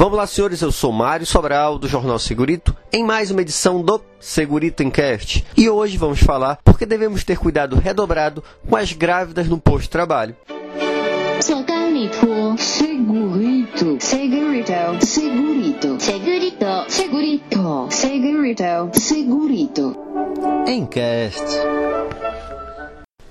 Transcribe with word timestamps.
Vamos 0.00 0.16
lá, 0.16 0.26
senhores, 0.26 0.62
eu 0.62 0.72
sou 0.72 0.90
Mário 0.90 1.26
Sobral, 1.26 1.78
do 1.78 1.86
Jornal 1.86 2.18
Segurito, 2.18 2.74
em 2.90 3.04
mais 3.04 3.30
uma 3.30 3.42
edição 3.42 3.82
do 3.82 4.00
Segurito 4.18 4.82
Encast. 4.82 5.44
E 5.54 5.68
hoje 5.68 5.98
vamos 5.98 6.20
falar 6.20 6.58
porque 6.64 6.86
devemos 6.86 7.22
ter 7.22 7.36
cuidado 7.36 7.76
redobrado 7.76 8.42
com 8.66 8.76
as 8.76 8.94
grávidas 8.94 9.46
no 9.46 9.60
posto-trabalho. 9.60 10.34
Segurito, 11.38 12.56
segurito, 12.56 13.98
segurito, 14.00 15.04
segurito, 15.04 16.00
segurito, 16.00 16.86
segurito, 16.88 17.86
segurito, 17.90 18.90
segurito. 18.98 19.96
Encast. 20.66 21.89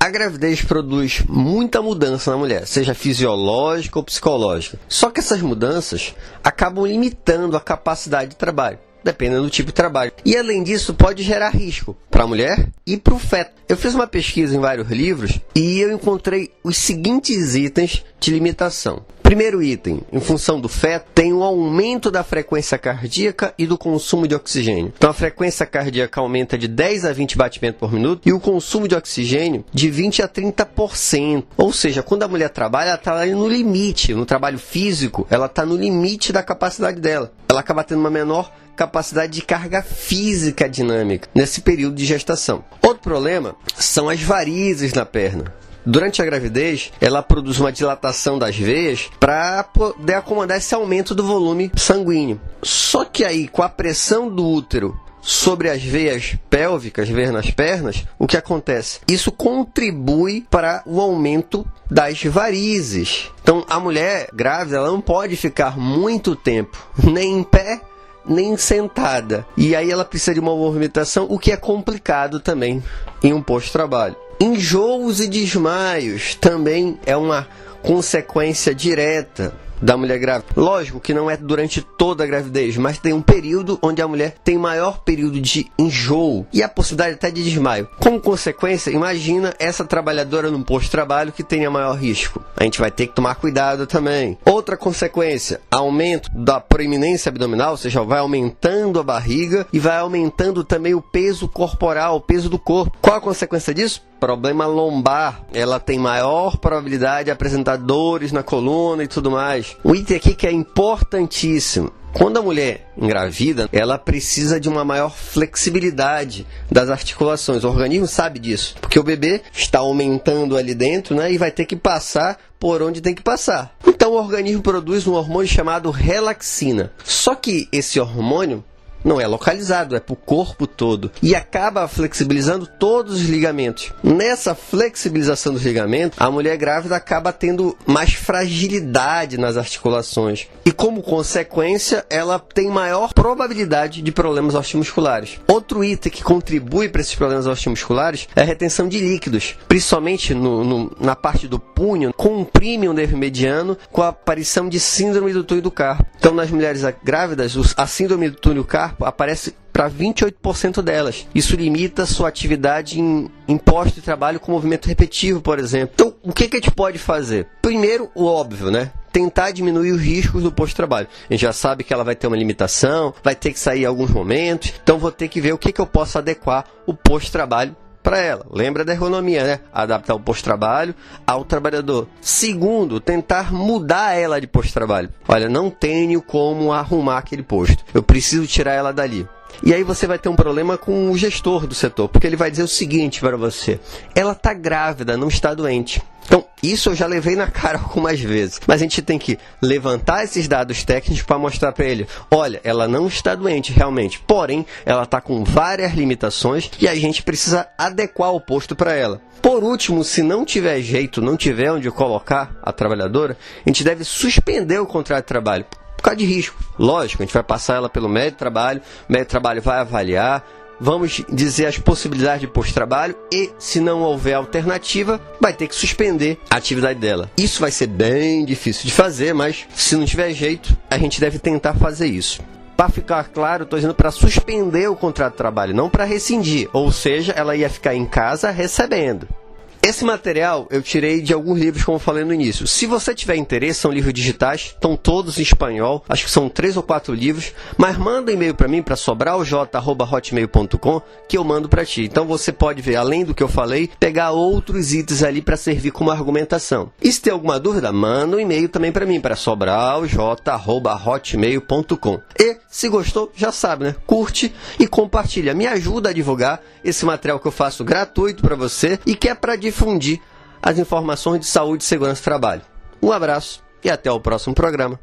A 0.01 0.09
gravidez 0.09 0.61
produz 0.61 1.21
muita 1.27 1.81
mudança 1.81 2.31
na 2.31 2.37
mulher, 2.37 2.65
seja 2.65 2.93
fisiológica 2.93 3.99
ou 3.99 4.05
psicológica. 4.05 4.79
Só 4.87 5.09
que 5.09 5.19
essas 5.19 5.41
mudanças 5.41 6.15
acabam 6.41 6.85
limitando 6.85 7.57
a 7.57 7.61
capacidade 7.61 8.31
de 8.31 8.35
trabalho 8.37 8.79
dependendo 9.03 9.43
do 9.43 9.49
tipo 9.49 9.67
de 9.67 9.73
trabalho. 9.73 10.11
E 10.25 10.35
além 10.35 10.63
disso, 10.63 10.93
pode 10.93 11.23
gerar 11.23 11.49
risco 11.49 11.95
para 12.09 12.23
a 12.23 12.27
mulher 12.27 12.67
e 12.85 12.97
para 12.97 13.13
o 13.13 13.19
feto. 13.19 13.53
Eu 13.67 13.77
fiz 13.77 13.93
uma 13.93 14.07
pesquisa 14.07 14.55
em 14.55 14.59
vários 14.59 14.89
livros 14.89 15.39
e 15.55 15.79
eu 15.79 15.91
encontrei 15.91 16.51
os 16.63 16.77
seguintes 16.77 17.55
itens 17.55 18.03
de 18.19 18.31
limitação. 18.31 19.05
Primeiro 19.29 19.61
item, 19.61 20.01
em 20.11 20.19
função 20.19 20.59
do 20.59 20.67
feto, 20.67 21.05
tem 21.13 21.31
o 21.31 21.43
aumento 21.43 22.09
da 22.09 22.23
frequência 22.23 22.79
cardíaca 22.79 23.53
e 23.59 23.67
do 23.67 23.77
consumo 23.77 24.27
de 24.27 24.33
oxigênio. 24.33 24.91
Então 24.97 25.11
a 25.11 25.13
frequência 25.13 25.67
cardíaca 25.67 26.19
aumenta 26.19 26.57
de 26.57 26.67
10 26.67 27.05
a 27.05 27.13
20 27.13 27.37
batimentos 27.37 27.79
por 27.79 27.93
minuto 27.93 28.27
e 28.27 28.33
o 28.33 28.39
consumo 28.39 28.87
de 28.87 28.95
oxigênio 28.95 29.63
de 29.71 29.87
20 29.87 30.23
a 30.23 30.27
30%. 30.27 31.43
Ou 31.55 31.71
seja, 31.71 32.01
quando 32.01 32.23
a 32.23 32.27
mulher 32.27 32.49
trabalha, 32.49 32.87
ela 32.87 32.95
está 32.95 33.23
no 33.27 33.47
limite. 33.47 34.15
No 34.15 34.25
trabalho 34.25 34.57
físico, 34.57 35.27
ela 35.29 35.45
está 35.45 35.63
no 35.63 35.77
limite 35.77 36.33
da 36.33 36.41
capacidade 36.41 36.99
dela. 36.99 37.31
Ela 37.47 37.59
acaba 37.59 37.83
tendo 37.83 37.99
uma 37.99 38.09
menor 38.09 38.51
capacidade 38.75 39.31
de 39.31 39.43
carga 39.43 39.83
física 39.83 40.67
dinâmica 40.67 41.29
nesse 41.35 41.61
período 41.61 41.97
de 41.97 42.05
gestação. 42.07 42.63
Outro 42.81 43.03
problema 43.03 43.55
são 43.75 44.09
as 44.09 44.23
varizes 44.23 44.91
na 44.91 45.05
perna. 45.05 45.53
Durante 45.85 46.21
a 46.21 46.25
gravidez, 46.25 46.91
ela 46.99 47.23
produz 47.23 47.59
uma 47.59 47.71
dilatação 47.71 48.37
das 48.37 48.55
veias 48.55 49.09
para 49.19 49.63
poder 49.63 50.15
acomodar 50.15 50.57
esse 50.57 50.75
aumento 50.75 51.15
do 51.15 51.23
volume 51.23 51.71
sanguíneo. 51.75 52.39
Só 52.61 53.05
que 53.05 53.23
aí, 53.23 53.47
com 53.47 53.63
a 53.63 53.69
pressão 53.69 54.29
do 54.29 54.45
útero 54.45 54.99
sobre 55.21 55.69
as 55.69 55.81
veias 55.81 56.35
pélvicas, 56.49 57.09
veias 57.09 57.31
nas 57.31 57.51
pernas, 57.51 58.05
o 58.17 58.27
que 58.27 58.37
acontece? 58.37 58.99
Isso 59.07 59.31
contribui 59.31 60.45
para 60.49 60.81
o 60.85 60.99
aumento 60.99 61.65
das 61.89 62.23
varizes. 62.23 63.31
Então, 63.41 63.65
a 63.69 63.79
mulher 63.79 64.29
grávida 64.33 64.77
ela 64.77 64.91
não 64.91 65.01
pode 65.01 65.35
ficar 65.35 65.77
muito 65.77 66.35
tempo 66.35 66.77
nem 67.03 67.39
em 67.39 67.43
pé 67.43 67.81
nem 68.25 68.55
sentada. 68.57 69.45
E 69.57 69.75
aí 69.75 69.89
ela 69.89 70.05
precisa 70.05 70.33
de 70.33 70.39
uma 70.39 70.55
movimentação, 70.55 71.25
o 71.29 71.39
que 71.39 71.51
é 71.51 71.57
complicado 71.57 72.39
também 72.39 72.83
em 73.23 73.33
um 73.33 73.41
posto-trabalho. 73.41 74.15
Enjoos 74.41 75.19
e 75.19 75.27
desmaios 75.27 76.33
também 76.35 76.97
é 77.05 77.15
uma 77.15 77.47
consequência 77.81 78.73
direta 78.73 79.53
da 79.81 79.97
mulher 79.97 80.19
grávida. 80.19 80.47
Lógico 80.55 80.99
que 80.99 81.13
não 81.13 81.29
é 81.29 81.37
durante 81.37 81.81
toda 81.81 82.23
a 82.23 82.27
gravidez, 82.27 82.77
mas 82.77 82.99
tem 82.99 83.13
um 83.13 83.21
período 83.21 83.79
onde 83.81 84.01
a 84.01 84.07
mulher 84.07 84.35
tem 84.43 84.57
maior 84.57 84.99
período 84.99 85.39
de 85.39 85.67
enjoo 85.77 86.45
e 86.53 86.61
a 86.63 86.69
possibilidade 86.69 87.15
até 87.15 87.31
de 87.31 87.43
desmaio. 87.43 87.87
Como 87.99 88.19
consequência, 88.19 88.91
imagina 88.91 89.53
essa 89.59 89.85
trabalhadora 89.85 90.51
num 90.51 90.63
posto 90.63 90.85
de 90.85 90.91
trabalho 90.91 91.31
que 91.31 91.43
tenha 91.43 91.69
maior 91.69 91.95
risco. 91.95 92.43
A 92.55 92.63
gente 92.63 92.79
vai 92.79 92.91
ter 92.91 93.07
que 93.07 93.15
tomar 93.15 93.35
cuidado 93.35 93.87
também. 93.87 94.37
Outra 94.45 94.77
consequência, 94.77 95.61
aumento 95.71 96.29
da 96.33 96.59
proeminência 96.59 97.29
abdominal, 97.29 97.71
ou 97.71 97.77
seja, 97.77 98.03
vai 98.03 98.19
aumentando 98.19 98.99
a 98.99 99.03
barriga 99.03 99.65
e 99.71 99.79
vai 99.79 99.97
aumentando 99.97 100.63
também 100.63 100.93
o 100.93 101.01
peso 101.01 101.47
corporal, 101.47 102.17
o 102.17 102.21
peso 102.21 102.49
do 102.49 102.59
corpo. 102.59 102.97
Qual 103.01 103.17
a 103.17 103.21
consequência 103.21 103.73
disso? 103.73 104.01
problema 104.19 104.65
lombar, 104.65 105.43
ela 105.53 105.79
tem 105.79 105.97
maior 105.97 106.57
probabilidade 106.57 107.25
de 107.25 107.31
apresentar 107.31 107.77
dores 107.77 108.31
na 108.31 108.43
coluna 108.43 109.03
e 109.03 109.07
tudo 109.07 109.31
mais. 109.31 109.68
O 109.83 109.95
item 109.95 110.17
aqui 110.17 110.33
que 110.33 110.47
é 110.47 110.51
importantíssimo. 110.51 111.91
Quando 112.13 112.37
a 112.37 112.41
mulher 112.41 112.91
engravida, 112.97 113.69
ela 113.71 113.97
precisa 113.97 114.59
de 114.59 114.67
uma 114.67 114.83
maior 114.83 115.15
flexibilidade 115.15 116.45
das 116.69 116.89
articulações. 116.89 117.63
O 117.63 117.69
organismo 117.69 118.07
sabe 118.07 118.39
disso, 118.39 118.75
porque 118.81 118.99
o 118.99 119.03
bebê 119.03 119.41
está 119.53 119.79
aumentando 119.79 120.57
ali 120.57 120.73
dentro, 120.73 121.15
né, 121.15 121.31
e 121.31 121.37
vai 121.37 121.51
ter 121.51 121.65
que 121.65 121.75
passar 121.75 122.37
por 122.59 122.81
onde 122.81 122.99
tem 122.99 123.13
que 123.13 123.21
passar. 123.21 123.75
Então 123.87 124.11
o 124.11 124.17
organismo 124.17 124.61
produz 124.61 125.07
um 125.07 125.13
hormônio 125.13 125.47
chamado 125.47 125.91
relaxina. 125.91 126.91
Só 127.05 127.35
que 127.35 127.69
esse 127.71 127.99
hormônio 127.99 128.63
não 129.03 129.19
é 129.19 129.27
localizado, 129.27 129.95
é 129.95 129.99
para 129.99 130.13
o 130.13 130.17
corpo 130.17 130.67
todo 130.67 131.11
e 131.21 131.35
acaba 131.35 131.87
flexibilizando 131.87 132.67
todos 132.67 133.21
os 133.21 133.27
ligamentos. 133.27 133.91
Nessa 134.03 134.55
flexibilização 134.55 135.53
dos 135.53 135.63
ligamentos, 135.63 136.19
a 136.19 136.29
mulher 136.29 136.57
grávida 136.57 136.95
acaba 136.95 137.31
tendo 137.31 137.77
mais 137.85 138.13
fragilidade 138.13 139.37
nas 139.37 139.57
articulações 139.57 140.47
e, 140.65 140.71
como 140.71 141.01
consequência, 141.01 142.05
ela 142.09 142.39
tem 142.39 142.69
maior 142.69 143.13
probabilidade 143.13 144.01
de 144.01 144.11
problemas 144.11 144.55
osteomusculares. 144.55 145.39
Outro 145.47 145.83
item 145.83 146.11
que 146.11 146.23
contribui 146.23 146.89
para 146.89 147.01
esses 147.01 147.15
problemas 147.15 147.47
osteomusculares 147.47 148.27
é 148.35 148.41
a 148.41 148.45
retenção 148.45 148.87
de 148.87 148.99
líquidos, 148.99 149.55
principalmente 149.67 150.33
no, 150.33 150.63
no, 150.63 150.95
na 150.99 151.15
parte 151.15 151.47
do 151.47 151.59
punho, 151.59 152.13
comprime 152.13 152.87
o 152.87 152.93
nervo 152.93 153.17
mediano 153.17 153.77
com 153.91 154.01
a 154.01 154.09
aparição 154.09 154.67
de 154.67 154.79
síndrome 154.79 155.33
do 155.33 155.43
túnel 155.43 155.63
do 155.63 155.71
carpo. 155.71 156.05
Então, 156.17 156.33
nas 156.33 156.49
mulheres 156.49 156.83
grávidas, 157.03 157.55
a 157.77 157.87
síndrome 157.87 158.29
do 158.29 158.37
túnel 158.37 158.63
do 158.63 158.67
carpo 158.67 158.88
aparece 159.01 159.55
para 159.71 159.89
28% 159.89 160.81
delas. 160.81 161.27
Isso 161.33 161.55
limita 161.55 162.05
sua 162.05 162.27
atividade 162.27 162.99
em, 162.99 163.57
posto 163.57 163.95
de 163.95 164.01
trabalho 164.01 164.39
com 164.39 164.51
movimento 164.51 164.87
repetitivo, 164.87 165.41
por 165.41 165.59
exemplo. 165.59 165.93
Então, 165.93 166.13
o 166.23 166.33
que, 166.33 166.47
que 166.47 166.57
a 166.57 166.59
gente 166.59 166.71
pode 166.71 166.97
fazer? 166.97 167.47
Primeiro, 167.61 168.09
o 168.13 168.25
óbvio, 168.25 168.69
né? 168.71 168.91
tentar 169.11 169.51
diminuir 169.51 169.91
os 169.91 170.01
riscos 170.01 170.43
do 170.43 170.51
posto 170.51 170.69
de 170.69 170.75
trabalho. 170.75 171.07
A 171.29 171.33
gente 171.33 171.41
já 171.41 171.51
sabe 171.51 171.83
que 171.83 171.93
ela 171.93 172.03
vai 172.03 172.15
ter 172.15 172.27
uma 172.27 172.37
limitação, 172.37 173.13
vai 173.23 173.33
ter 173.33 173.51
que 173.51 173.59
sair 173.59 173.81
em 173.81 173.85
alguns 173.85 174.11
momentos, 174.11 174.73
então 174.83 174.99
vou 174.99 175.11
ter 175.11 175.27
que 175.27 175.41
ver 175.41 175.51
o 175.51 175.57
que, 175.57 175.73
que 175.73 175.81
eu 175.81 175.87
posso 175.87 176.17
adequar 176.17 176.65
o 176.85 176.93
posto 176.93 177.25
de 177.25 177.31
trabalho 177.31 177.75
para 178.01 178.19
ela. 178.19 178.45
Lembra 178.51 178.85
da 178.85 178.93
ergonomia, 178.93 179.43
né? 179.43 179.59
Adaptar 179.73 180.15
o 180.15 180.19
posto-trabalho 180.19 180.95
ao 181.25 181.43
trabalhador. 181.43 182.07
Segundo, 182.21 182.99
tentar 182.99 183.53
mudar 183.53 184.15
ela 184.15 184.39
de 184.39 184.47
posto-trabalho. 184.47 185.09
Olha, 185.27 185.49
não 185.49 185.69
tenho 185.69 186.21
como 186.21 186.71
arrumar 186.73 187.17
aquele 187.17 187.43
posto. 187.43 187.83
Eu 187.93 188.03
preciso 188.03 188.47
tirar 188.47 188.73
ela 188.73 188.91
dali. 188.91 189.27
E 189.63 189.73
aí 189.73 189.83
você 189.83 190.07
vai 190.07 190.17
ter 190.17 190.29
um 190.29 190.35
problema 190.35 190.77
com 190.77 191.11
o 191.11 191.17
gestor 191.17 191.67
do 191.67 191.75
setor, 191.75 192.07
porque 192.07 192.25
ele 192.25 192.35
vai 192.35 192.49
dizer 192.49 192.63
o 192.63 192.67
seguinte 192.67 193.19
para 193.19 193.37
você: 193.37 193.79
ela 194.15 194.31
está 194.31 194.53
grávida, 194.53 195.17
não 195.17 195.27
está 195.27 195.53
doente. 195.53 196.01
Então, 196.25 196.45
isso 196.61 196.89
eu 196.89 196.95
já 196.95 197.07
levei 197.07 197.35
na 197.35 197.47
cara 197.47 197.79
algumas 197.81 198.19
vezes. 198.19 198.59
Mas 198.67 198.79
a 198.79 198.83
gente 198.83 199.01
tem 199.01 199.17
que 199.17 199.39
levantar 199.59 200.23
esses 200.23 200.47
dados 200.47 200.83
técnicos 200.83 201.23
para 201.23 201.39
mostrar 201.39 201.71
para 201.71 201.85
ele: 201.85 202.07
olha, 202.29 202.61
ela 202.63 202.87
não 202.87 203.07
está 203.07 203.33
doente 203.35 203.73
realmente, 203.73 204.19
porém, 204.19 204.65
ela 204.85 205.03
está 205.03 205.19
com 205.19 205.43
várias 205.43 205.93
limitações 205.93 206.69
e 206.79 206.87
a 206.87 206.95
gente 206.95 207.23
precisa 207.23 207.67
adequar 207.77 208.33
o 208.33 208.39
posto 208.41 208.75
para 208.75 208.93
ela. 208.93 209.21
Por 209.41 209.63
último, 209.63 210.03
se 210.03 210.21
não 210.21 210.45
tiver 210.45 210.81
jeito, 210.81 211.21
não 211.21 211.37
tiver 211.37 211.71
onde 211.71 211.89
colocar 211.89 212.51
a 212.61 212.71
trabalhadora, 212.73 213.37
a 213.65 213.69
gente 213.69 213.83
deve 213.83 214.03
suspender 214.03 214.79
o 214.79 214.85
contrato 214.85 215.23
de 215.23 215.27
trabalho 215.27 215.65
de 216.15 216.25
risco. 216.25 216.57
Lógico, 216.77 217.21
a 217.21 217.25
gente 217.25 217.33
vai 217.33 217.43
passar 217.43 217.75
ela 217.75 217.89
pelo 217.89 218.09
médio 218.09 218.37
trabalho, 218.37 218.81
o 219.07 219.11
médio 219.11 219.27
trabalho 219.27 219.61
vai 219.61 219.79
avaliar, 219.79 220.45
vamos 220.79 221.21
dizer 221.29 221.65
as 221.65 221.77
possibilidades 221.77 222.41
de 222.41 222.47
pós-trabalho 222.47 223.15
e, 223.31 223.51
se 223.59 223.79
não 223.79 224.01
houver 224.01 224.33
alternativa, 224.33 225.19
vai 225.39 225.53
ter 225.53 225.67
que 225.67 225.75
suspender 225.75 226.39
a 226.49 226.55
atividade 226.55 226.99
dela. 226.99 227.29
Isso 227.37 227.59
vai 227.59 227.71
ser 227.71 227.87
bem 227.87 228.45
difícil 228.45 228.85
de 228.85 228.93
fazer, 228.93 229.33
mas 229.33 229.67
se 229.75 229.95
não 229.95 230.05
tiver 230.05 230.31
jeito, 230.33 230.77
a 230.89 230.97
gente 230.97 231.19
deve 231.19 231.39
tentar 231.39 231.73
fazer 231.73 232.07
isso. 232.07 232.41
Para 232.77 232.87
ficar 232.87 233.25
claro, 233.25 233.63
estou 233.63 233.77
dizendo 233.77 233.93
para 233.93 234.09
suspender 234.09 234.89
o 234.89 234.95
contrato 234.95 235.33
de 235.33 235.37
trabalho, 235.37 235.75
não 235.75 235.89
para 235.89 236.05
rescindir. 236.05 236.69
Ou 236.71 236.93
seja, 236.93 237.33
ela 237.33 237.53
ia 237.53 237.69
ficar 237.69 237.93
em 237.93 238.05
casa 238.05 238.51
recebendo. 238.51 239.27
Esse 239.81 240.03
material 240.03 240.67
eu 240.69 240.81
tirei 240.81 241.21
de 241.21 241.33
alguns 241.33 241.57
livros, 241.57 241.85
como 241.85 241.95
eu 241.95 241.99
falei 241.99 242.25
no 242.25 242.33
início. 242.33 242.67
Se 242.67 242.85
você 242.85 243.15
tiver 243.15 243.37
interesse, 243.37 243.79
são 243.79 243.91
livros 243.91 244.13
digitais, 244.13 244.73
estão 244.75 244.97
todos 244.97 245.39
em 245.39 245.41
espanhol, 245.41 246.03
acho 246.09 246.25
que 246.25 246.31
são 246.31 246.49
três 246.49 246.75
ou 246.75 246.83
quatro 246.83 247.13
livros, 247.13 247.53
mas 247.77 247.97
manda 247.97 248.29
um 248.29 248.33
e-mail 248.35 248.53
para 248.53 248.67
mim, 248.67 248.83
para 248.83 248.97
sobralj.hotmail.com, 248.97 251.01
que 251.27 251.37
eu 251.37 251.43
mando 251.45 251.69
para 251.69 251.85
ti. 251.85 252.03
Então 252.03 252.25
você 252.25 252.51
pode 252.51 252.81
ver, 252.81 252.97
além 252.97 253.23
do 253.23 253.33
que 253.33 253.41
eu 253.41 253.47
falei, 253.47 253.89
pegar 253.99 254.31
outros 254.31 254.93
itens 254.93 255.23
ali 255.23 255.41
para 255.41 255.55
servir 255.55 255.91
como 255.91 256.11
argumentação. 256.11 256.91
E 257.01 257.09
se 257.11 257.21
tem 257.21 257.31
alguma 257.31 257.57
dúvida, 257.59 257.93
manda 257.93 258.35
um 258.35 258.39
e-mail 258.39 258.67
também 258.67 258.91
para 258.91 259.05
mim, 259.05 259.21
para 259.21 259.37
sobralj.hotmail.com. 259.37 262.19
E 262.37 262.57
se 262.67 262.89
gostou, 262.89 263.31
já 263.33 263.49
sabe, 263.51 263.85
né? 263.85 263.95
Curte 264.05 264.53
e 264.77 264.85
compartilha. 264.85 265.53
Me 265.53 265.65
ajuda 265.65 266.09
a 266.09 266.13
divulgar 266.13 266.61
esse 266.83 267.05
material 267.05 267.39
que 267.39 267.47
eu 267.47 267.51
faço 267.51 267.83
gratuito 267.83 268.41
para 268.41 268.55
você 268.55 268.99
e 269.05 269.13
que 269.15 269.29
é 269.29 269.35
para 269.35 269.55
difundir 269.69 270.19
as 270.61 270.77
informações 270.77 271.39
de 271.39 271.47
saúde 271.47 271.83
e 271.83 271.87
segurança 271.87 272.21
do 272.21 272.25
trabalho. 272.25 272.61
Um 273.01 273.11
abraço 273.11 273.63
e 273.83 273.89
até 273.89 274.11
o 274.11 274.19
próximo 274.19 274.53
programa. 274.53 274.99